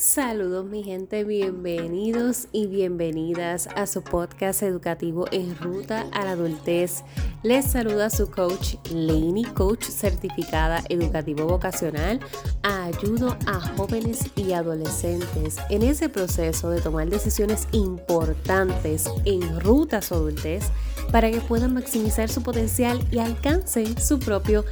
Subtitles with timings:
[0.00, 7.04] Saludos mi gente, bienvenidos y bienvenidas a su podcast educativo en ruta a la adultez.
[7.42, 12.18] Les saluda su coach Lainey, coach certificada educativo vocacional.
[12.62, 20.02] Ayudo a jóvenes y adolescentes en ese proceso de tomar decisiones importantes en ruta a
[20.02, 20.64] su adultez
[21.12, 24.64] para que puedan maximizar su potencial y alcancen su propio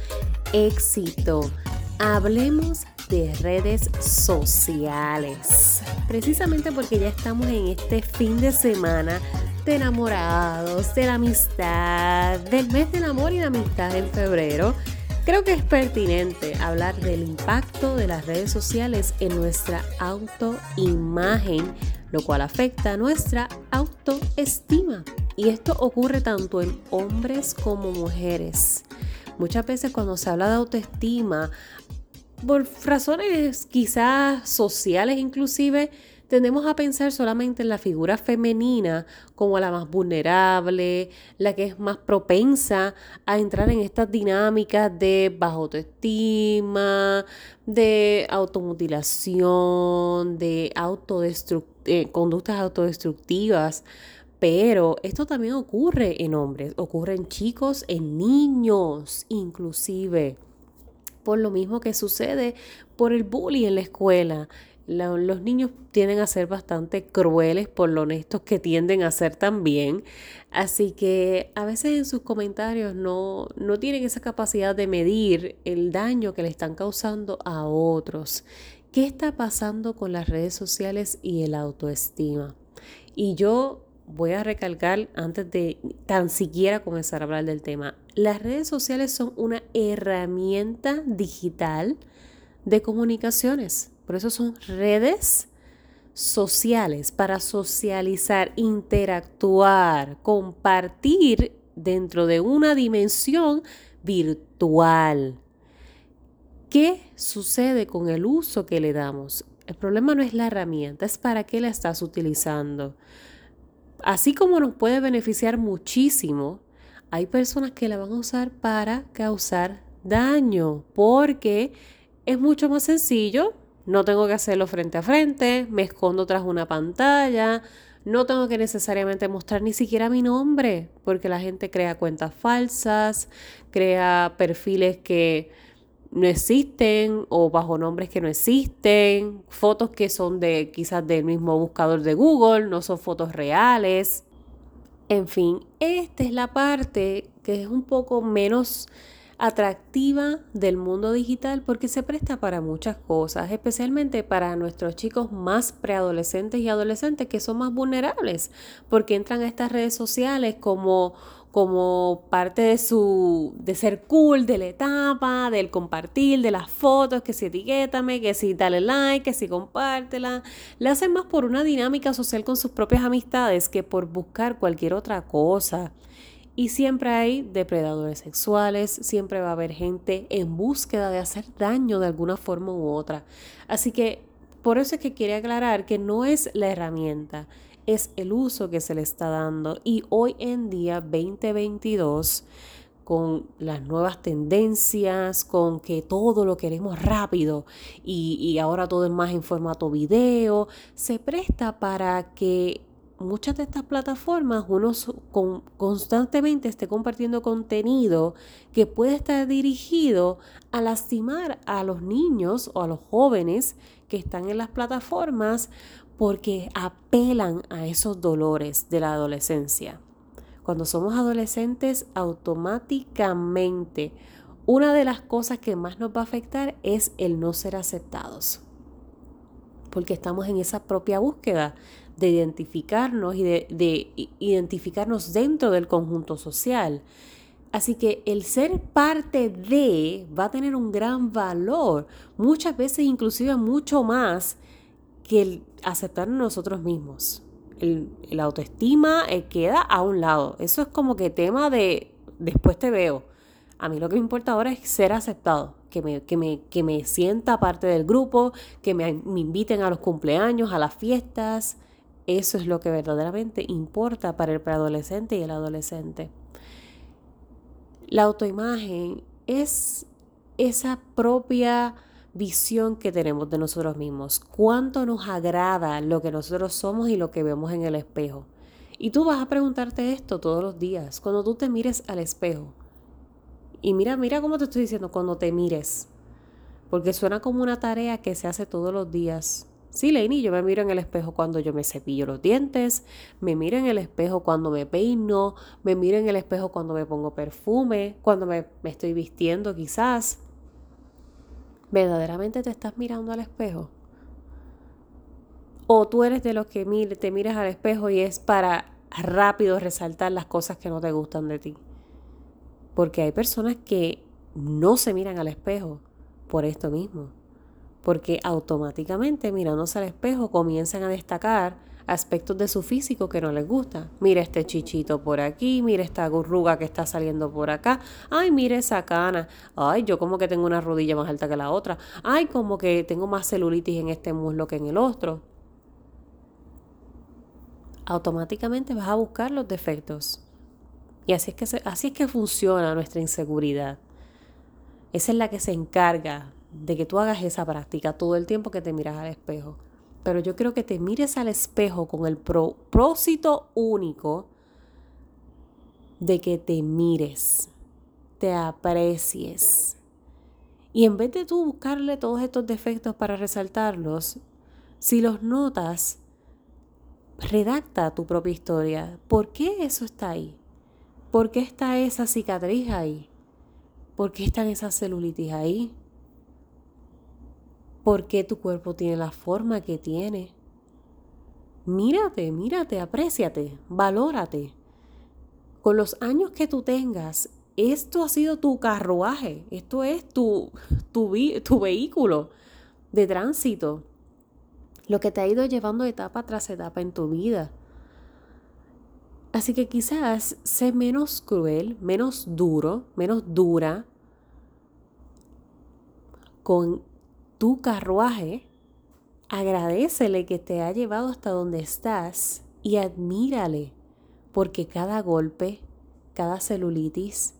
[0.53, 1.51] éxito.
[1.99, 5.81] Hablemos de redes sociales.
[6.07, 9.19] Precisamente porque ya estamos en este fin de semana
[9.65, 14.75] de enamorados, de la amistad, del mes del amor y la amistad en febrero.
[15.25, 21.73] Creo que es pertinente hablar del impacto de las redes sociales en nuestra autoimagen,
[22.11, 25.03] lo cual afecta a nuestra autoestima.
[25.35, 28.83] Y esto ocurre tanto en hombres como mujeres.
[29.39, 31.49] Muchas veces cuando se habla de autoestima,
[32.45, 35.91] por razones quizás sociales inclusive,
[36.27, 39.05] tendemos a pensar solamente en la figura femenina
[39.35, 42.93] como la más vulnerable, la que es más propensa
[43.25, 47.25] a entrar en estas dinámicas de bajo autoestima,
[47.65, 50.71] de automutilación, de
[51.85, 53.83] eh, conductas autodestructivas.
[54.39, 60.37] Pero esto también ocurre en hombres, ocurre en chicos, en niños inclusive
[61.29, 62.55] por lo mismo que sucede
[62.95, 64.49] por el bullying en la escuela.
[64.87, 70.03] los niños tienden a ser bastante crueles por lo honestos que tienden a ser también.
[70.49, 75.91] Así que a veces en sus comentarios no, no tienen esa capacidad de medir el
[75.91, 78.43] daño que le están causando a otros.
[78.91, 82.55] ¿Qué está pasando con las redes sociales y el autoestima?
[83.13, 88.41] Y yo voy a recalcar antes de tan siquiera comenzar a hablar del tema, las
[88.41, 91.97] redes sociales son una herramienta digital
[92.65, 93.91] de comunicaciones.
[94.05, 95.47] Por eso son redes
[96.13, 103.63] sociales para socializar, interactuar, compartir dentro de una dimensión
[104.03, 105.39] virtual.
[106.69, 109.45] ¿Qué sucede con el uso que le damos?
[109.65, 112.95] El problema no es la herramienta, es para qué la estás utilizando.
[114.03, 116.59] Así como nos puede beneficiar muchísimo,
[117.11, 121.73] hay personas que la van a usar para causar daño, porque
[122.25, 123.53] es mucho más sencillo,
[123.85, 127.63] no tengo que hacerlo frente a frente, me escondo tras una pantalla,
[128.05, 133.29] no tengo que necesariamente mostrar ni siquiera mi nombre, porque la gente crea cuentas falsas,
[133.71, 135.51] crea perfiles que
[136.11, 141.57] no existen o bajo nombres que no existen, fotos que son de quizás del mismo
[141.59, 144.23] buscador de Google, no son fotos reales.
[145.07, 148.87] En fin, esta es la parte que es un poco menos
[149.39, 155.71] atractiva del mundo digital porque se presta para muchas cosas, especialmente para nuestros chicos más
[155.71, 158.51] preadolescentes y adolescentes que son más vulnerables
[158.89, 161.13] porque entran a estas redes sociales como
[161.51, 167.23] como parte de su de ser cool de la etapa, del compartir, de las fotos,
[167.23, 170.43] que si etiquétame, que si dale like, que si compártela.
[170.77, 174.93] Le hacen más por una dinámica social con sus propias amistades que por buscar cualquier
[174.93, 175.91] otra cosa.
[176.55, 181.99] Y siempre hay depredadores sexuales, siempre va a haber gente en búsqueda de hacer daño
[181.99, 183.23] de alguna forma u otra.
[183.67, 184.21] Así que
[184.61, 187.47] por eso es que quiere aclarar que no es la herramienta,
[187.93, 189.79] es el uso que se le está dando.
[189.83, 192.43] Y hoy en día, 2022,
[193.03, 197.65] con las nuevas tendencias, con que todo lo queremos rápido
[198.03, 202.81] y, ahora todo es más en formato video, se presta para que
[203.17, 204.91] muchas de estas plataformas uno
[205.77, 208.35] constantemente esté compartiendo contenido
[208.71, 210.37] que puede estar dirigido
[210.71, 213.75] a lastimar a los niños o a los jóvenes
[214.07, 215.69] que están en las plataformas
[216.19, 220.01] porque apelan a esos dolores de la adolescencia.
[220.63, 224.11] Cuando somos adolescentes, automáticamente
[224.65, 228.59] una de las cosas que más nos va a afectar es el no ser aceptados.
[229.91, 231.73] Porque estamos en esa propia búsqueda
[232.17, 237.01] de identificarnos y de, de identificarnos dentro del conjunto social.
[237.71, 243.55] Así que el ser parte de va a tener un gran valor, muchas veces inclusive
[243.55, 244.57] mucho más
[245.23, 247.43] que el aceptar nosotros mismos.
[247.79, 248.09] El,
[248.39, 250.55] autoestima eh, queda a un lado.
[250.59, 253.23] Eso es como que tema de después te veo.
[253.77, 256.83] A mí lo que me importa ahora es ser aceptado, que me, que me, que
[256.83, 261.77] me sienta parte del grupo, que me, me inviten a los cumpleaños, a las fiestas.
[262.27, 266.29] Eso es lo que verdaderamente importa para el preadolescente y el adolescente.
[268.07, 270.05] La autoimagen es
[270.57, 271.95] esa propia
[272.33, 277.31] visión que tenemos de nosotros mismos, cuánto nos agrada lo que nosotros somos y lo
[277.31, 278.45] que vemos en el espejo.
[278.97, 282.73] Y tú vas a preguntarte esto todos los días, cuando tú te mires al espejo.
[283.81, 286.09] Y mira, mira cómo te estoy diciendo, cuando te mires.
[286.89, 289.67] Porque suena como una tarea que se hace todos los días.
[289.89, 293.05] Sí, Leini, yo me miro en el espejo cuando yo me cepillo los dientes,
[293.39, 297.05] me miro en el espejo cuando me peino, me miro en el espejo cuando me
[297.05, 300.39] pongo perfume, cuando me, me estoy vistiendo quizás.
[301.91, 303.89] ¿Verdaderamente te estás mirando al espejo?
[305.87, 306.85] O tú eres de los que
[307.19, 311.47] te miras al espejo y es para rápido resaltar las cosas que no te gustan
[311.47, 311.75] de ti.
[312.93, 315.99] Porque hay personas que no se miran al espejo
[316.47, 317.29] por esto mismo.
[318.03, 323.67] Porque automáticamente mirándose al espejo comienzan a destacar aspectos de su físico que no les
[323.67, 324.09] gusta.
[324.19, 327.99] Mira este chichito por aquí, mira esta arruga que está saliendo por acá.
[328.29, 329.47] Ay, mira esa cana.
[329.75, 331.97] Ay, yo como que tengo una rodilla más alta que la otra.
[332.23, 335.41] Ay, como que tengo más celulitis en este muslo que en el otro
[338.09, 340.41] automáticamente vas a buscar los defectos.
[341.27, 343.99] Y así es que, así es que funciona nuestra inseguridad.
[345.13, 348.71] Esa es la que se encarga de que tú hagas esa práctica todo el tiempo
[348.71, 349.77] que te miras al espejo.
[350.23, 354.47] Pero yo quiero que te mires al espejo con el propósito único
[356.19, 357.69] de que te mires,
[358.37, 359.97] te aprecies.
[360.91, 364.39] Y en vez de tú buscarle todos estos defectos para resaltarlos,
[364.99, 366.19] si los notas,
[367.37, 369.19] redacta tu propia historia.
[369.27, 370.55] ¿Por qué eso está ahí?
[371.31, 373.29] ¿Por qué está esa cicatriz ahí?
[374.15, 375.93] ¿Por qué están esas celulitis ahí?
[378.09, 380.51] ¿Por qué tu cuerpo tiene la forma que tiene?
[381.85, 384.73] Mírate, mírate, apréciate, valórate.
[385.83, 390.71] Con los años que tú tengas, esto ha sido tu carruaje, esto es tu,
[391.11, 391.31] tu,
[391.63, 392.49] tu vehículo
[393.11, 394.01] de tránsito
[395.05, 397.69] lo que te ha ido llevando etapa tras etapa en tu vida.
[399.51, 404.05] Así que quizás sé menos cruel, menos duro, menos dura
[406.63, 407.07] con
[407.59, 408.63] tu carruaje.
[409.49, 413.91] Agradecele que te ha llevado hasta donde estás y admírale,
[414.51, 415.81] porque cada golpe,
[416.33, 417.53] cada celulitis,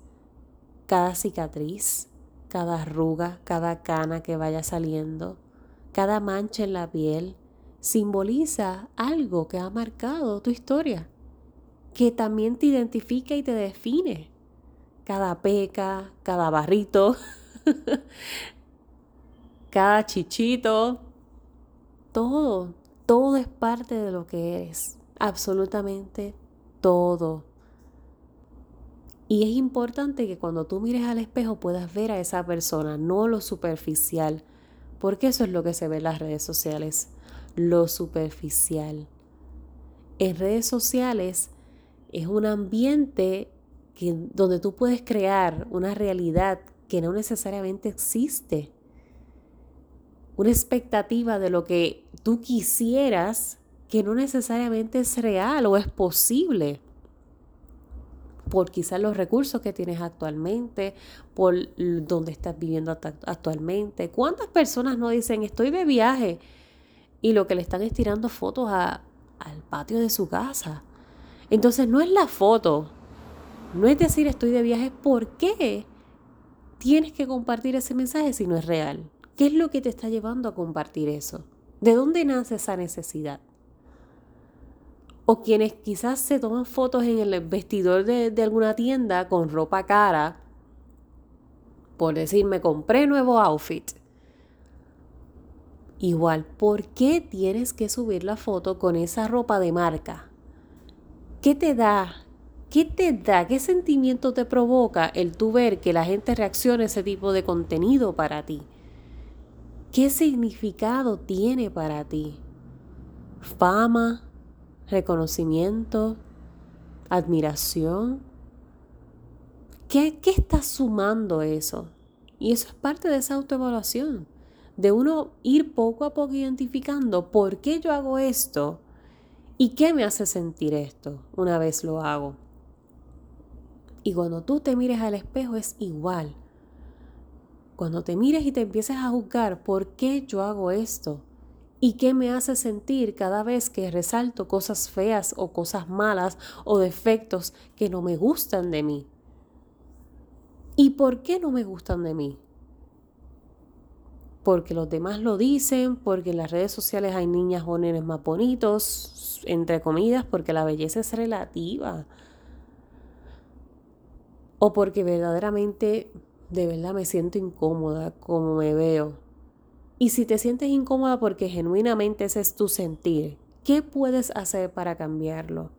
[0.88, 2.08] cada cicatriz,
[2.48, 5.38] cada arruga, cada cana que vaya saliendo,
[5.92, 7.36] cada mancha en la piel
[7.82, 11.08] simboliza algo que ha marcado tu historia,
[11.94, 14.30] que también te identifica y te define.
[15.04, 17.16] Cada peca, cada barrito,
[19.70, 21.00] cada chichito,
[22.12, 22.74] todo,
[23.06, 26.34] todo es parte de lo que eres, absolutamente
[26.82, 27.44] todo.
[29.28, 33.28] Y es importante que cuando tú mires al espejo puedas ver a esa persona, no
[33.28, 34.44] lo superficial,
[34.98, 37.10] porque eso es lo que se ve en las redes sociales,
[37.56, 39.08] lo superficial.
[40.18, 41.52] En redes sociales
[42.12, 43.52] es un ambiente
[43.94, 48.72] que, donde tú puedes crear una realidad que no necesariamente existe.
[50.40, 53.58] Una expectativa de lo que tú quisieras
[53.90, 56.80] que no necesariamente es real o es posible
[58.50, 60.96] por quizás los recursos que tienes actualmente,
[61.34, 64.12] por donde estás viviendo actualmente.
[64.12, 66.40] ¿Cuántas personas no dicen estoy de viaje
[67.22, 70.84] y lo que le están estirando fotos al patio de su casa?
[71.50, 72.88] Entonces no es la foto,
[73.74, 75.86] no es decir estoy de viaje, ¿por qué
[76.78, 79.04] tienes que compartir ese mensaje si no es real?
[79.40, 81.46] ¿Qué es lo que te está llevando a compartir eso?
[81.80, 83.40] ¿De dónde nace esa necesidad?
[85.32, 90.42] o quienes quizás se toman fotos en el vestidor de, alguna tienda con ropa cara,
[91.98, 93.92] por decir, me compré nuevo outfit.
[96.00, 100.28] Igual, ¿por qué tienes que subir la foto con esa ropa de marca?
[101.44, 102.26] ¿Qué te da?
[102.70, 103.48] ¿Qué te da?
[103.48, 108.14] ¿Qué sentimiento te provoca el tú ver que la gente reacciona ese tipo de contenido
[108.14, 108.64] para ti?
[109.92, 112.38] ¿Qué significado tiene para ti?
[113.42, 114.24] ¿Fama?
[114.90, 116.18] reconocimiento,
[117.10, 118.22] admiración.
[119.88, 121.88] ¿Qué, ¿Qué está sumando eso?
[122.38, 124.28] Y eso es parte de esa autoevaluación,
[124.78, 128.80] de uno ir poco a poco identificando por qué yo hago esto
[129.58, 132.36] y qué me hace sentir esto una vez lo hago.
[134.04, 136.34] Y cuando tú te mires al espejo es igual.
[137.80, 141.22] Cuando te mires y te empieces a juzgar por qué yo hago esto,
[141.82, 146.78] ¿Y qué me hace sentir cada vez que resalto cosas feas o cosas malas o
[146.78, 149.08] defectos que no me gustan de mí?
[150.76, 152.38] ¿Y por qué no me gustan de mí?
[154.44, 158.22] porque los demás lo dicen, porque en las redes sociales hay niñas o nenes más
[158.22, 162.06] bonitos, entre comillas, porque la belleza es relativa.
[164.58, 166.12] O porque verdaderamente,
[166.50, 169.14] de verdad me siento incómoda como me veo.
[169.98, 174.96] Y si te sientes incómoda porque genuinamente ese es tu sentir, ¿qué puedes hacer para
[174.96, 175.72] cambiarlo?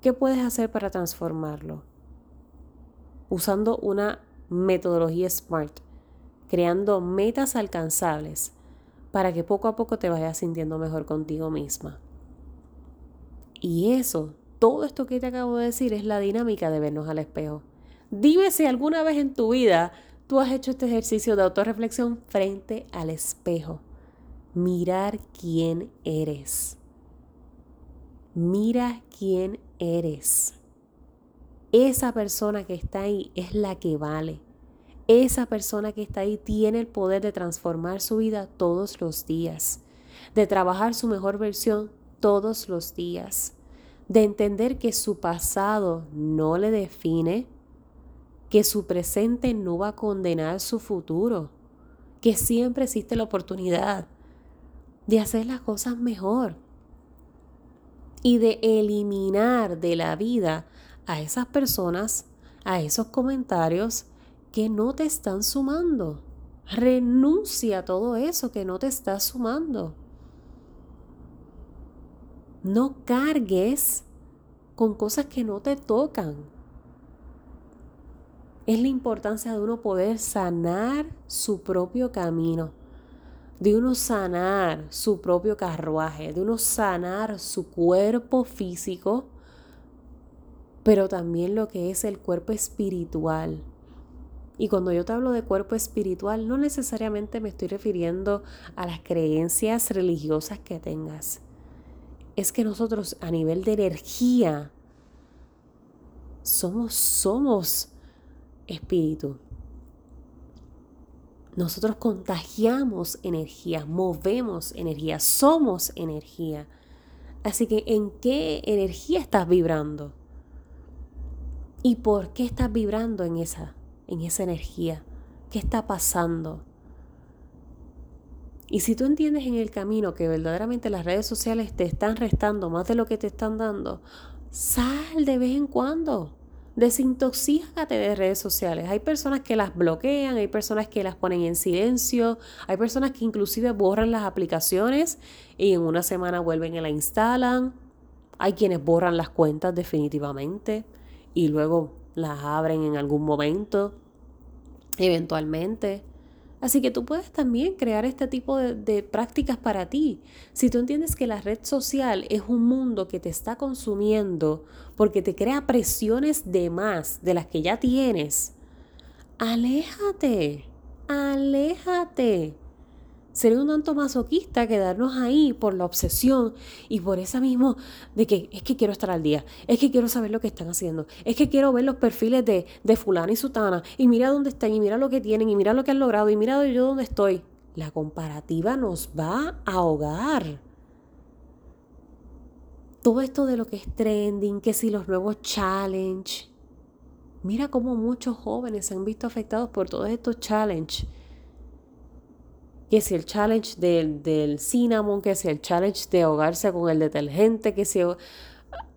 [0.00, 1.82] ¿Qué puedes hacer para transformarlo?
[3.28, 5.80] Usando una metodología SMART
[6.50, 8.52] creando metas alcanzables
[9.12, 12.00] para que poco a poco te vayas sintiendo mejor contigo misma.
[13.60, 17.20] Y eso, todo esto que te acabo de decir es la dinámica de vernos al
[17.20, 17.62] espejo.
[18.10, 19.92] Dime si alguna vez en tu vida
[20.30, 23.80] tú has hecho este ejercicio de autorreflexión frente al espejo.
[24.54, 26.78] Mirar quién eres.
[28.34, 30.54] Mira quién eres.
[31.72, 34.40] Esa persona que está ahí es la que vale
[35.12, 39.80] esa persona que está ahí tiene el poder de transformar su vida todos los días,
[40.36, 43.54] de trabajar su mejor versión todos los días,
[44.06, 47.48] de entender que su pasado no le define,
[48.50, 51.50] que su presente no va a condenar su futuro,
[52.20, 54.08] que siempre existe la oportunidad
[55.06, 56.56] de hacer las cosas mejor
[58.22, 60.66] y de eliminar de la vida
[61.06, 62.26] a esas personas,
[62.64, 64.06] a esos comentarios,
[64.52, 66.20] que no te están sumando.
[66.66, 69.94] Renuncia a todo eso que no te está sumando.
[72.62, 74.04] No cargues
[74.74, 76.36] con cosas que no te tocan.
[78.70, 82.70] Es la importancia de uno poder sanar su propio camino,
[83.58, 89.24] de uno sanar su propio carruaje, de uno sanar su cuerpo físico,
[90.84, 93.60] pero también lo que es el cuerpo espiritual.
[94.56, 98.44] Y cuando yo te hablo de cuerpo espiritual, no necesariamente me estoy refiriendo
[98.76, 101.40] a las creencias religiosas que tengas.
[102.36, 104.70] Es que nosotros a nivel de energía
[106.44, 107.89] somos, somos
[108.74, 109.36] espíritu.
[111.56, 116.66] Nosotros contagiamos energía, movemos energía, somos energía.
[117.42, 120.12] Así que ¿en qué energía estás vibrando?
[121.82, 123.74] ¿Y por qué estás vibrando en esa?
[124.10, 125.02] en esa energía.
[125.50, 126.62] ¿Qué está pasando?
[128.68, 132.70] Y si tú entiendes en el camino que verdaderamente las redes sociales te están restando
[132.70, 134.02] más de lo que te están dando,
[134.50, 136.36] sal de vez en cuando.
[136.76, 138.88] Desintoxícate de redes sociales.
[138.88, 143.24] Hay personas que las bloquean, hay personas que las ponen en silencio, hay personas que
[143.24, 145.18] inclusive borran las aplicaciones
[145.58, 147.74] y en una semana vuelven y la instalan.
[148.38, 150.84] Hay quienes borran las cuentas definitivamente
[151.34, 153.92] y luego las abren en algún momento,
[154.96, 156.04] eventualmente.
[156.60, 160.20] Así que tú puedes también crear este tipo de, prácticas para ti.
[160.52, 164.64] Si tú entiendes que la red social es un mundo que te está consumiendo
[164.94, 168.52] porque te crea presiones de más de las que ya tienes,
[169.38, 170.64] aléjate,
[171.08, 172.59] aléjate.
[173.40, 176.52] Sería un tanto masoquista quedarnos ahí por la obsesión
[176.90, 177.78] y por esa mismo
[178.14, 180.68] de que es que quiero estar al día, es que quiero saber lo que están
[180.68, 184.50] haciendo, es que quiero ver los perfiles de, de fulana y sutana y mira dónde
[184.50, 186.88] están y mira lo que tienen y mira lo que han logrado y mira yo
[186.88, 187.40] dónde estoy.
[187.76, 190.60] La comparativa nos va a ahogar.
[193.00, 196.50] Todo esto de lo que es trending, que si los nuevos challenge.
[197.42, 201.06] Mira cómo muchos jóvenes se han visto afectados por todos estos challenge
[202.90, 206.98] que si el challenge del, del cinnamon, que si el challenge de ahogarse con el
[206.98, 208.00] detergente, que si...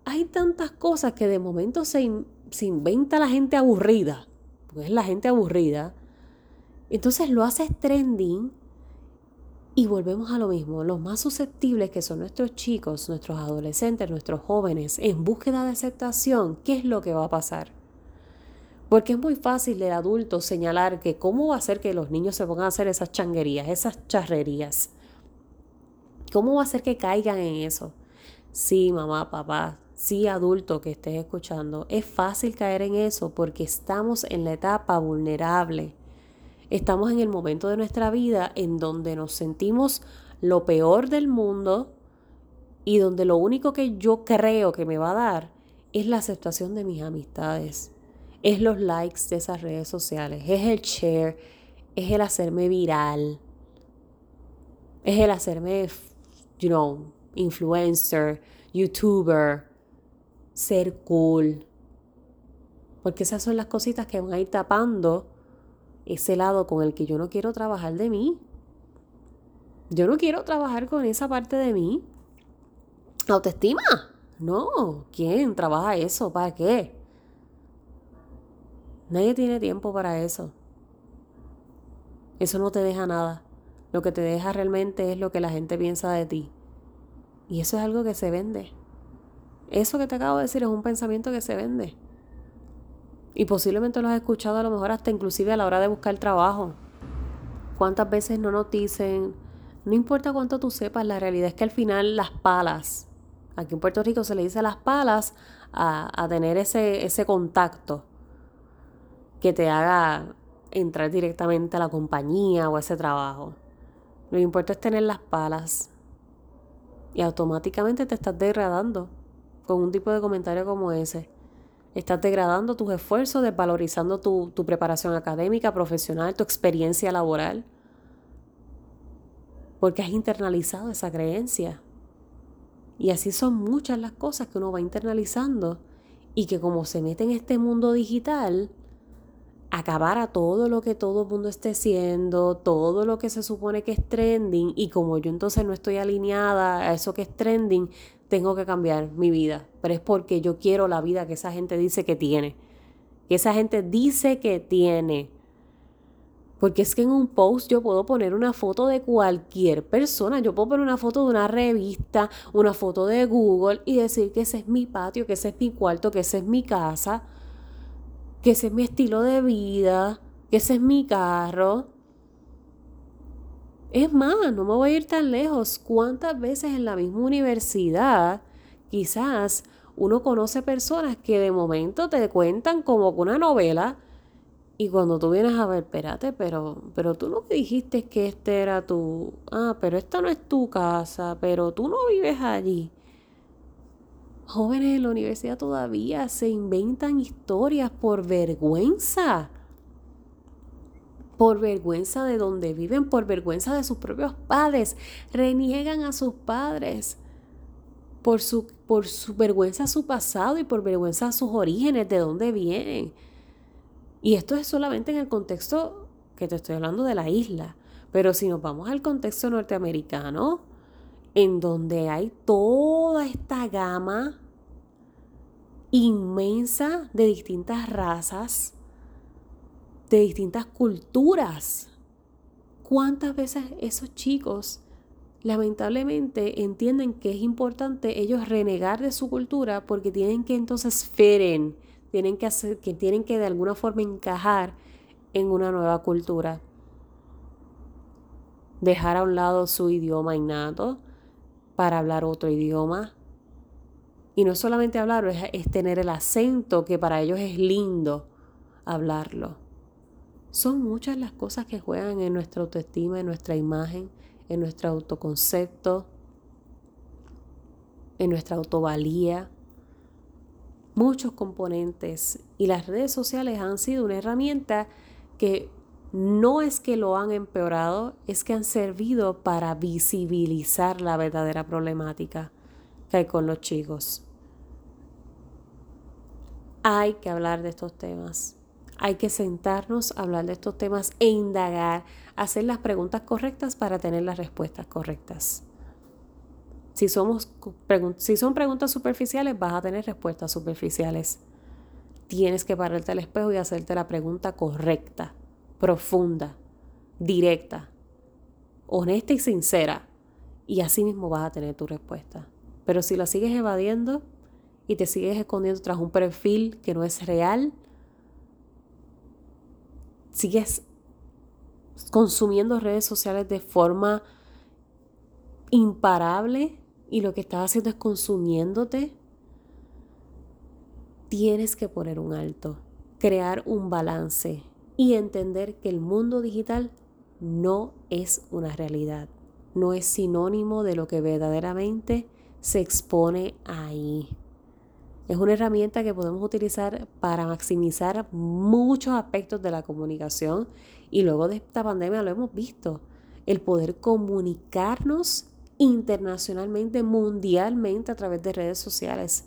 [0.06, 2.12] Hay tantas cosas que de momento se,
[2.50, 4.28] se inventa la gente aburrida,
[4.68, 5.94] porque es la gente aburrida.
[6.90, 8.52] Entonces lo haces trending
[9.76, 10.84] y volvemos a lo mismo.
[10.84, 16.58] Los más susceptibles que son nuestros chicos, nuestros adolescentes, nuestros jóvenes, en búsqueda de aceptación,
[16.66, 17.83] ¿qué es lo que va a pasar?
[18.90, 22.36] Porque es muy fácil el adulto señalar que cómo va a ser que los niños
[22.36, 24.90] se pongan a hacer esas changuerías, esas charrerías.
[26.32, 27.92] ¿Cómo va a ser que caigan en eso?
[28.52, 34.26] Sí, mamá, papá, sí, adulto que estés escuchando, es fácil caer en eso porque estamos
[34.26, 35.96] en la etapa vulnerable.
[36.70, 40.02] Estamos en el momento de nuestra vida en donde nos sentimos
[40.42, 41.94] lo peor del mundo
[42.86, 45.50] y donde lo único que yo creo que me va a dar
[45.94, 47.93] es la aceptación de mis amistades
[48.44, 51.38] es los likes de esas redes sociales, es el share,
[51.96, 53.40] es el hacerme viral,
[55.06, 55.88] es el hacerme,
[56.60, 58.42] you know, influencer,
[58.74, 59.70] youtuber,
[60.54, 61.66] ser cool.
[63.02, 65.28] Porque esas son las cositas que van a ir tapando
[66.06, 68.38] ese lado con el que yo no quiero trabajar de mí.
[69.90, 72.04] Yo no quiero trabajar con esa parte de mí.
[73.28, 73.82] Autoestima.
[74.40, 76.32] No, ¿quién trabaja eso?
[76.32, 77.03] ¿Para qué?
[79.14, 80.50] Nadie tiene tiempo para eso.
[82.40, 83.44] Eso no te deja nada.
[83.92, 86.52] Lo que te deja realmente es lo que la gente piensa de ti.
[87.48, 88.72] Y eso es algo que se vende.
[89.70, 91.96] Eso que te acabo de decir es un pensamiento que se vende.
[93.36, 96.18] Y posiblemente lo has escuchado a lo mejor hasta inclusive a la hora de buscar
[96.18, 96.74] trabajo.
[97.78, 99.36] ¿Cuántas veces no nos dicen,
[99.86, 103.08] no importa cuánto tú sepas, la realidad es que al final las palas,
[103.56, 105.36] aquí en Puerto Rico se le dice las palas
[105.72, 108.06] a, a tener ese, ese contacto
[109.44, 110.36] que te haga
[110.72, 113.56] entrar directamente a la compañía o a ese trabajo.
[114.32, 115.90] Lo importante es tener las palas,
[117.14, 119.10] y automáticamente te estás degradando
[119.68, 121.30] con un tipo de comentario como ese.
[121.94, 127.66] Estás degradando tus esfuerzos, desvalorizando tu, tu preparación académica, profesional, tu experiencia laboral,
[129.82, 131.82] porque has internalizado esa creencia.
[132.98, 135.80] Y así son muchas las cosas que uno va internalizando
[136.34, 138.72] y que como se mete en este mundo digital,
[139.74, 143.82] acabar a todo lo que todo el mundo esté siendo, todo lo que se supone
[143.82, 147.90] que es trending y como yo entonces no estoy alineada a eso que es trending,
[148.28, 149.68] tengo que cambiar mi vida.
[149.82, 152.56] Pero es porque yo quiero la vida que esa gente dice que tiene.
[153.28, 155.32] Que esa gente dice que tiene.
[156.60, 160.40] Porque es que en un post yo puedo poner una foto de cualquier persona.
[160.40, 164.42] Yo puedo poner una foto de una revista, una foto de Google y decir que
[164.42, 167.24] ese es mi patio, que ese es mi cuarto, que esa es mi casa
[168.44, 170.20] que ese es mi estilo de vida,
[170.52, 171.88] que ese es mi carro.
[173.94, 175.80] Es más, no me voy a ir tan lejos.
[175.80, 178.42] ¿Cuántas veces en la misma universidad
[178.92, 179.64] quizás
[179.96, 183.98] uno conoce personas que de momento te cuentan como una novela
[184.78, 188.86] y cuando tú vienes a ver, espérate, pero, pero tú no dijiste que este era
[188.86, 189.34] tu...
[189.52, 192.92] Ah, pero esta no es tu casa, pero tú no vives allí
[194.46, 199.50] jóvenes en la universidad todavía se inventan historias por vergüenza.
[201.38, 204.96] Por vergüenza de donde viven, por vergüenza de sus propios padres.
[205.32, 207.18] Reniegan a sus padres
[208.24, 212.18] por su, por su vergüenza a su pasado y por vergüenza a sus orígenes, de
[212.18, 213.14] dónde vienen.
[214.22, 217.76] Y esto es solamente en el contexto que te estoy hablando de la isla.
[218.12, 220.62] Pero si nos vamos al contexto norteamericano,
[221.36, 224.40] en donde hay toda esta gama
[225.92, 228.74] inmensa de distintas razas,
[230.10, 231.90] de distintas culturas.
[232.84, 234.82] ¿Cuántas veces esos chicos
[235.42, 241.76] lamentablemente entienden que es importante ellos renegar de su cultura porque tienen que entonces feren,
[242.12, 244.76] tienen que hacer, que tienen que de alguna forma encajar
[245.34, 246.62] en una nueva cultura?
[248.82, 251.00] Dejar a un lado su idioma innato
[251.76, 253.14] para hablar otro idioma,
[254.36, 258.28] y no solamente hablarlo, es, tener el acento que para ellos es lindo
[258.86, 259.58] hablarlo.
[260.50, 264.10] Son muchas las cosas que juegan en nuestra autoestima, en nuestra imagen,
[264.50, 266.06] en nuestro autoconcepto,
[268.18, 269.50] en nuestra autovalía.
[270.96, 272.40] Muchos componentes.
[272.58, 274.88] Y las redes sociales han sido una herramienta
[275.38, 275.70] que
[276.14, 282.52] no es que lo han empeorado, es que han servido para visibilizar la verdadera problemática
[283.10, 284.24] que hay con los chicos.
[286.84, 288.56] Hay que hablar de estos temas.
[289.00, 293.98] Hay que sentarnos a hablar de estos temas e indagar, hacer las preguntas correctas para
[293.98, 295.64] tener las respuestas correctas.
[296.94, 297.52] Si, somos,
[298.18, 301.40] si son preguntas superficiales, vas a tener respuestas superficiales.
[302.28, 305.34] Tienes que pararte al espejo y hacerte la pregunta correcta,
[305.84, 306.56] profunda,
[307.20, 307.90] directa,
[308.88, 310.08] honesta y sincera.
[310.66, 312.48] Y así mismo vas a tener tu respuesta.
[312.86, 314.22] Pero si la sigues evadiendo
[314.88, 317.74] y te sigues escondiendo tras un perfil que no es real,
[320.32, 320.84] sigues
[322.12, 324.24] consumiendo redes sociales de forma
[325.70, 329.12] imparable y lo que estás haciendo es consumiéndote,
[331.28, 332.78] tienes que poner un alto,
[333.20, 334.64] crear un balance
[334.98, 336.92] y entender que el mundo digital
[337.40, 339.28] no es una realidad,
[339.76, 342.28] no es sinónimo de lo que verdaderamente
[342.62, 344.30] se expone ahí.
[345.28, 350.68] Es una herramienta que podemos utilizar para maximizar muchos aspectos de la comunicación
[351.10, 353.00] y luego de esta pandemia lo hemos visto,
[353.46, 359.46] el poder comunicarnos internacionalmente, mundialmente a través de redes sociales,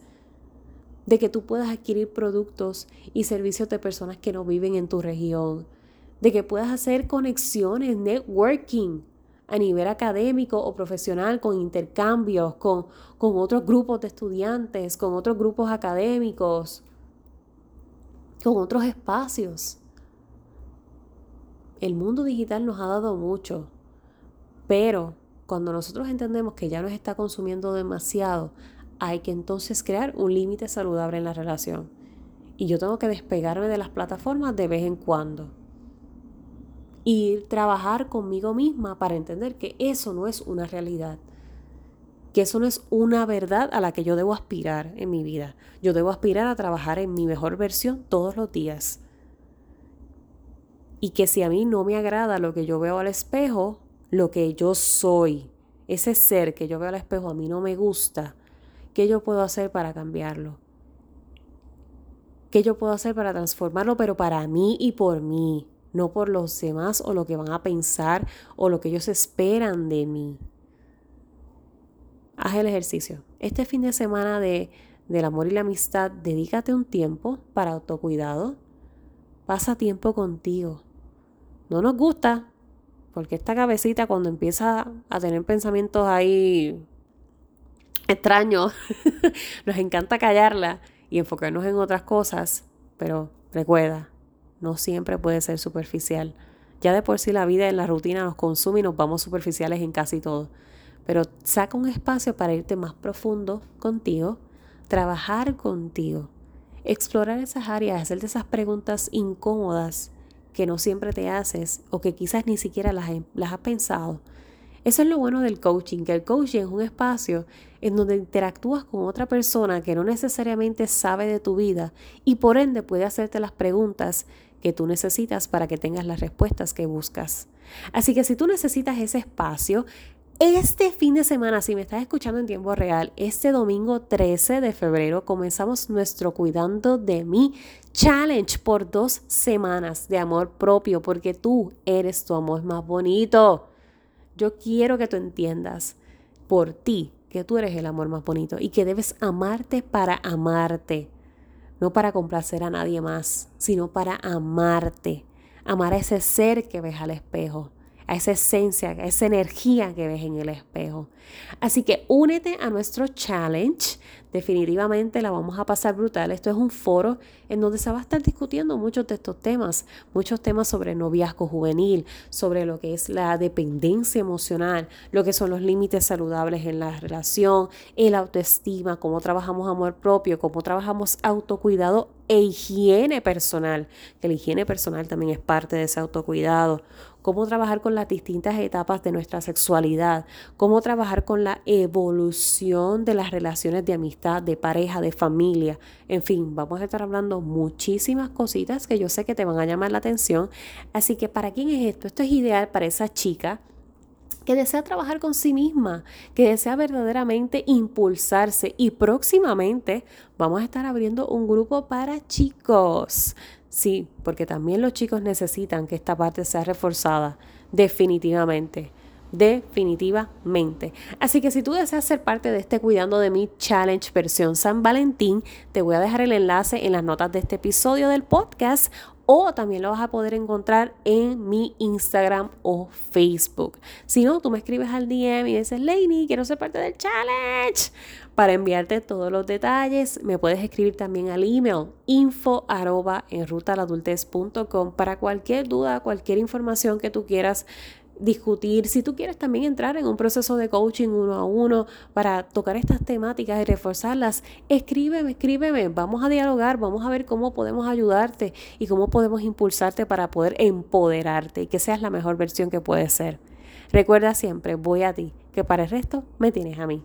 [1.06, 5.00] de que tú puedas adquirir productos y servicios de personas que no viven en tu
[5.00, 5.66] región,
[6.20, 9.02] de que puedas hacer conexiones, networking
[9.48, 12.86] a nivel académico o profesional, con intercambios, con,
[13.18, 16.82] con otros grupos de estudiantes, con otros grupos académicos,
[18.42, 19.78] con otros espacios.
[21.80, 23.68] El mundo digital nos ha dado mucho,
[24.66, 25.14] pero
[25.46, 28.50] cuando nosotros entendemos que ya nos está consumiendo demasiado,
[28.98, 31.88] hay que entonces crear un límite saludable en la relación.
[32.56, 35.50] Y yo tengo que despegarme de las plataformas de vez en cuando.
[37.04, 41.18] Y trabajar conmigo misma para entender que eso no es una realidad.
[42.32, 45.54] Que eso no es una verdad a la que yo debo aspirar en mi vida.
[45.82, 49.00] Yo debo aspirar a trabajar en mi mejor versión todos los días.
[51.00, 53.78] Y que si a mí no me agrada lo que yo veo al espejo,
[54.11, 55.50] lo que yo soy,
[55.88, 58.35] ese ser que yo veo al espejo a mí no me gusta,
[58.96, 60.56] ¿qué yo puedo hacer para cambiarlo?
[62.50, 66.59] ¿Qué yo puedo hacer para transformarlo, pero para mí y por mí, no por los
[66.62, 70.38] demás o lo que van a pensar o lo que ellos esperan de mí?
[72.38, 73.22] Haz el ejercicio.
[73.38, 74.70] Este fin de semana de,
[75.09, 78.54] del amor y la amistad, dedícate un tiempo para autocuidado.
[79.44, 80.80] Pasa tiempo contigo.
[81.68, 82.48] No nos gusta,
[83.12, 86.82] porque esta cabecita cuando empieza a tener pensamientos ahí
[88.08, 88.72] extraños,
[89.66, 92.64] nos encanta callarla y enfocarnos en otras cosas,
[92.96, 94.08] pero recuerda,
[94.60, 96.34] no siempre puede ser superficial.
[96.80, 99.80] Ya de por sí la vida en la rutina nos consume y nos vamos superficiales
[99.80, 100.48] en casi todo.
[101.06, 104.38] Pero saca un espacio para irte más profundo contigo,
[104.88, 106.28] trabajar contigo,
[106.84, 110.10] explorar esas áreas, hacerte esas preguntas incómodas
[110.52, 114.20] que no siempre te haces o que quizás ni siquiera las has pensado.
[114.87, 117.44] Eso es lo bueno del coaching, que el coaching es un espacio
[117.81, 121.92] en donde interactúas con otra persona que no necesariamente sabe de tu vida
[122.25, 124.27] y por ende puede hacerte las preguntas
[124.62, 127.49] que tú necesitas para que tengas las respuestas que buscas.
[127.92, 129.87] Así que si tú necesitas ese espacio,
[130.38, 134.72] este fin de semana, si me estás escuchando en tiempo real, este domingo 13 de
[134.72, 137.55] febrero comenzamos nuestro Cuidando de mí
[137.90, 143.70] challenge por dos semanas de amor propio, porque tú eres tu amor más bonito.
[144.37, 145.96] Yo quiero que tú entiendas
[146.46, 151.11] por ti que tú eres el amor más bonito y que debes amarte para amarte,
[151.81, 155.25] no para complacer a nadie más, sino para amarte,
[155.64, 157.72] amar a ese ser que ves al espejo
[158.06, 161.08] a esa esencia, a esa energía que ves en el espejo.
[161.60, 163.98] Así que únete a nuestro challenge.
[164.32, 166.30] Definitivamente la vamos a pasar brutal.
[166.30, 169.86] Esto es un foro en donde se va a estar discutiendo muchos de estos temas,
[170.12, 175.50] muchos temas sobre noviazgo juvenil, sobre lo que es la dependencia emocional, lo que son
[175.50, 182.10] los límites saludables en la relación, el autoestima, cómo trabajamos amor propio, cómo trabajamos autocuidado
[182.28, 183.88] e higiene personal,
[184.20, 186.82] que la higiene personal también es parte de ese autocuidado,
[187.26, 193.14] cómo trabajar con las distintas etapas de nuestra sexualidad, cómo trabajar con la evolución de
[193.14, 195.76] las relaciones de amistad, de pareja, de familia.
[196.06, 199.64] En fin, vamos a estar hablando muchísimas cositas que yo sé que te van a
[199.64, 200.50] llamar la atención.
[200.92, 202.06] Así que, ¿para quién es esto?
[202.06, 203.60] Esto es ideal para esa chica
[204.44, 210.04] que desea trabajar con sí misma, que desea verdaderamente impulsarse y próximamente
[210.38, 213.34] vamos a estar abriendo un grupo para chicos.
[213.76, 217.36] Sí, porque también los chicos necesitan que esta parte sea reforzada,
[217.72, 218.90] definitivamente.
[219.32, 220.94] Definitivamente.
[221.20, 224.82] Así que si tú deseas ser parte de este Cuidando de mi Challenge versión San
[224.82, 228.90] Valentín, te voy a dejar el enlace en las notas de este episodio del podcast
[229.26, 233.78] o también lo vas a poder encontrar en mi Instagram o Facebook.
[234.06, 237.90] Si no, tú me escribes al DM y dices, Lainey, quiero ser parte del challenge.
[238.37, 243.46] Para enviarte todos los detalles, me puedes escribir también al email info arroba en
[244.94, 247.64] para cualquier duda, cualquier información que tú quieras
[248.20, 252.42] discutir, si tú quieres también entrar en un proceso de coaching uno a uno para
[252.42, 257.87] tocar estas temáticas y reforzarlas, escríbeme, escríbeme, vamos a dialogar, vamos a ver cómo podemos
[257.87, 262.83] ayudarte y cómo podemos impulsarte para poder empoderarte y que seas la mejor versión que
[262.83, 263.38] puedes ser.
[263.92, 267.03] Recuerda siempre, voy a ti, que para el resto me tienes a mí.